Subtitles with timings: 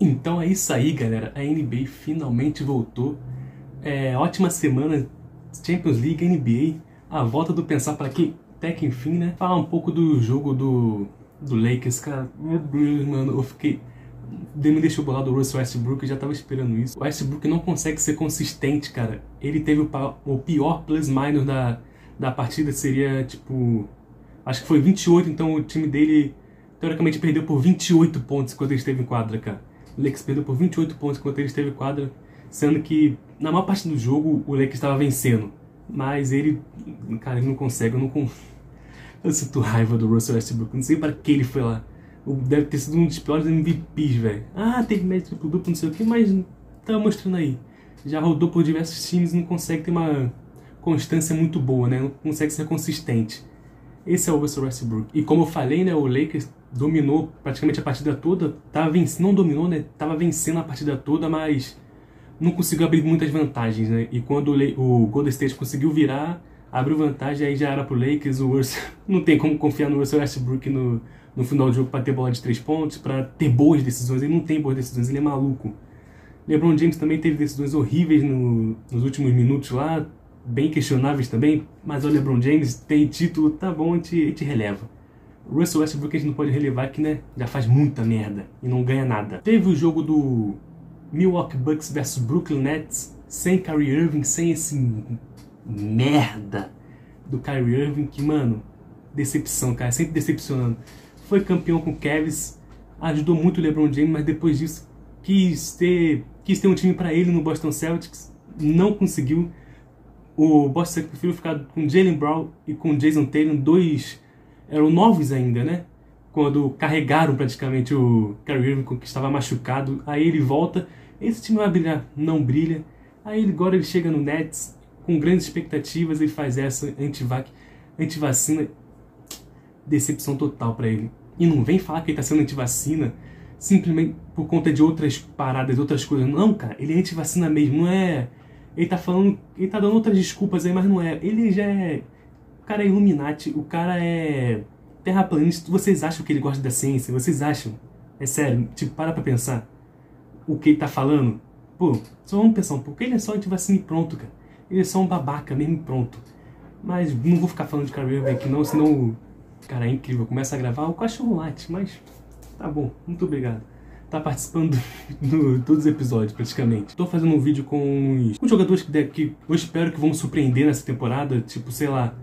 [0.00, 1.32] Então é isso aí, galera.
[1.34, 3.18] A NBA finalmente voltou.
[3.82, 5.06] É, ótima semana,
[5.64, 9.34] Champions League, NBA, a volta do pensar para aqui, até que enfim, né?
[9.38, 11.06] Falar um pouco do jogo do,
[11.40, 12.30] do Lakers, cara.
[12.38, 13.80] Meu Deus, mano, eu fiquei.
[14.54, 16.98] Me deixou bolado o Russell Westbrook, já tava esperando isso.
[16.98, 19.22] O Westbrook não consegue ser consistente, cara.
[19.40, 19.90] Ele teve o,
[20.26, 21.80] o pior plus-minus da,
[22.18, 23.88] da partida, seria tipo.
[24.44, 26.34] Acho que foi 28, então o time dele
[26.80, 29.62] teoricamente perdeu por 28 pontos quando ele esteve em quadra, cara.
[29.98, 32.12] O Lakers perdeu por 28 pontos enquanto ele esteve em quadra,
[32.48, 35.52] sendo que na maior parte do jogo o Lakers estava vencendo.
[35.90, 36.62] Mas ele,
[37.20, 38.28] cara, ele não consegue, eu não con...
[39.24, 41.84] Eu sinto raiva do Russell Westbrook, não sei para que ele foi lá.
[42.24, 44.44] Deve ter sido um dos piores MVPs, velho.
[44.54, 46.32] Ah, teve médio triplo duplo, não sei o que, mas
[46.84, 47.58] tá mostrando aí.
[48.06, 50.32] Já rodou por diversos times e não consegue ter uma
[50.80, 52.00] constância muito boa, né?
[52.00, 53.44] Não consegue ser consistente.
[54.06, 55.08] Esse é o Russell Westbrook.
[55.12, 59.34] E como eu falei, né, o Lakers dominou praticamente a partida toda, tava vencendo, não
[59.34, 59.84] dominou, né?
[59.96, 61.78] Tava vencendo a partida toda, mas
[62.40, 64.08] não conseguiu abrir muitas vantagens, né?
[64.12, 68.48] E quando o, Golden State conseguiu virar, abriu vantagem, aí já era pro Lakers, o
[68.48, 71.00] Russell, não tem como confiar no Russell Westbrook no,
[71.34, 74.32] no final do jogo para ter bola de três pontos, para ter boas decisões, ele
[74.32, 75.74] não tem boas decisões, ele é maluco.
[76.46, 80.06] LeBron James também teve decisões horríveis no, nos últimos minutos lá,
[80.44, 84.97] bem questionáveis também, mas o LeBron James tem título, tá bom, a gente releva.
[85.50, 88.82] Russell Westbrook a gente não pode relevar que né, já faz muita merda e não
[88.82, 89.38] ganha nada.
[89.38, 90.54] Teve o jogo do
[91.12, 94.74] Milwaukee Bucks versus Brooklyn Nets sem Kyrie Irving, sem esse
[95.66, 96.72] merda
[97.26, 98.62] do Kyrie Irving que, mano,
[99.14, 100.76] decepção, cara, sempre decepcionando.
[101.28, 102.58] Foi campeão com o Cavs,
[103.00, 104.88] ajudou muito o LeBron James, mas depois disso
[105.22, 109.50] quis ter, quis ter um time para ele no Boston Celtics, não conseguiu.
[110.36, 114.20] O Boston Celtics preferiu ficar com Jalen Brown e com Jason Tatum, dois
[114.68, 115.84] eram novos ainda, né?
[116.32, 120.86] Quando carregaram praticamente o Kyrie Irving que estava machucado, aí ele volta,
[121.20, 122.84] esse time vai brilhar, não brilha.
[123.24, 127.50] Aí agora ele chega no Nets com grandes expectativas, ele faz essa antivac,
[127.98, 128.68] antivacina,
[129.86, 131.10] decepção total para ele.
[131.38, 133.14] E não vem falar que ele está sendo antivacina
[133.58, 136.28] simplesmente por conta de outras paradas, outras coisas.
[136.28, 138.28] Não, cara, ele é antivacina mesmo, não é.
[138.76, 141.18] Ele tá falando, ele tá dando outras desculpas aí, mas não é.
[141.22, 142.02] Ele já é
[142.68, 144.62] cara é Illuminati, o cara é
[145.02, 145.70] terraplanista.
[145.70, 147.12] Vocês acham que ele gosta da ciência?
[147.12, 147.72] Vocês acham?
[148.20, 149.66] É sério, tipo, para pra pensar.
[150.46, 151.40] O que ele tá falando?
[151.78, 153.02] Pô, só vamos pensar um pouco.
[153.02, 154.30] Ele é só antivacina e pronto, cara.
[154.70, 156.18] Ele é só um babaca mesmo e pronto.
[156.84, 159.16] Mas não vou ficar falando de Kyrie aqui não, senão
[159.66, 160.26] cara é incrível.
[160.26, 161.98] Começa a gravar o cachorro late, mas
[162.58, 163.62] tá bom, muito obrigado.
[164.10, 164.78] Tá participando
[165.20, 166.96] de todos os episódios, praticamente.
[166.96, 170.84] Tô fazendo um vídeo com os, jogadores que, que eu espero que vão surpreender nessa
[170.84, 172.14] temporada, tipo, sei lá,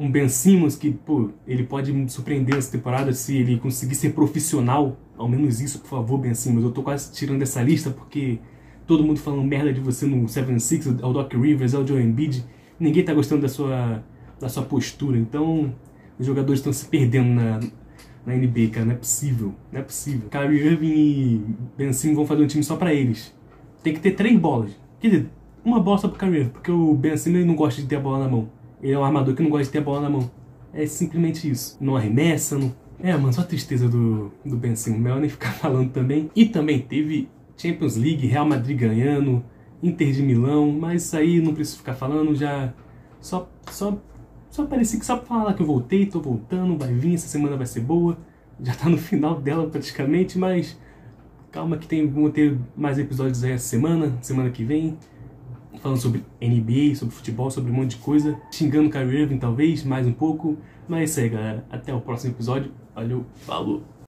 [0.00, 4.14] um Ben Simmons que, pô, ele pode me surpreender essa temporada se ele conseguir ser
[4.14, 4.96] profissional.
[5.14, 6.64] Ao menos isso, por favor, Ben Simmons.
[6.64, 8.38] Eu tô quase tirando essa lista porque
[8.86, 12.02] todo mundo falando merda de você no 7-6, é o Doc Rivers, é o Joe
[12.02, 12.42] Embiid.
[12.78, 14.02] Ninguém tá gostando da sua,
[14.40, 15.18] da sua postura.
[15.18, 15.74] Então,
[16.18, 17.60] os jogadores estão se perdendo na,
[18.24, 18.86] na NBA, cara.
[18.86, 19.54] Não é possível.
[19.70, 20.30] Não é possível.
[20.30, 21.44] Kyrie Irving e
[21.76, 23.34] Ben Simmons vão fazer um time só pra eles.
[23.82, 24.70] Tem que ter três bolas.
[24.98, 25.30] Quer dizer,
[25.62, 28.00] uma bola só pro Kyrie Irving, porque o Ben Simmons não gosta de ter a
[28.00, 28.48] bola na mão.
[28.82, 30.30] Ele é um armador que não gosta de ter a bola na mão.
[30.72, 31.76] É simplesmente isso.
[31.80, 32.74] Não arremessa, não...
[33.02, 35.00] É, mano, só a tristeza do, do Ben Simmons.
[35.00, 36.30] Melhor nem ficar falando também.
[36.34, 39.44] E também teve Champions League, Real Madrid ganhando,
[39.82, 42.72] Inter de Milão, mas isso aí não preciso ficar falando, já...
[43.20, 43.98] Só, só,
[44.50, 47.56] só parecia que só pra falar que eu voltei, tô voltando, vai vir, essa semana
[47.56, 48.16] vai ser boa.
[48.62, 50.78] Já tá no final dela praticamente, mas...
[51.50, 54.96] Calma que tem, vão ter mais episódios aí essa semana, semana que vem
[55.80, 59.82] falando sobre NBA, sobre futebol, sobre um monte de coisa, xingando o Kyrie Irving talvez,
[59.82, 60.56] mais um pouco.
[60.88, 61.64] Mas é isso aí, galera.
[61.70, 62.72] Até o próximo episódio.
[62.94, 63.99] Valeu, falou!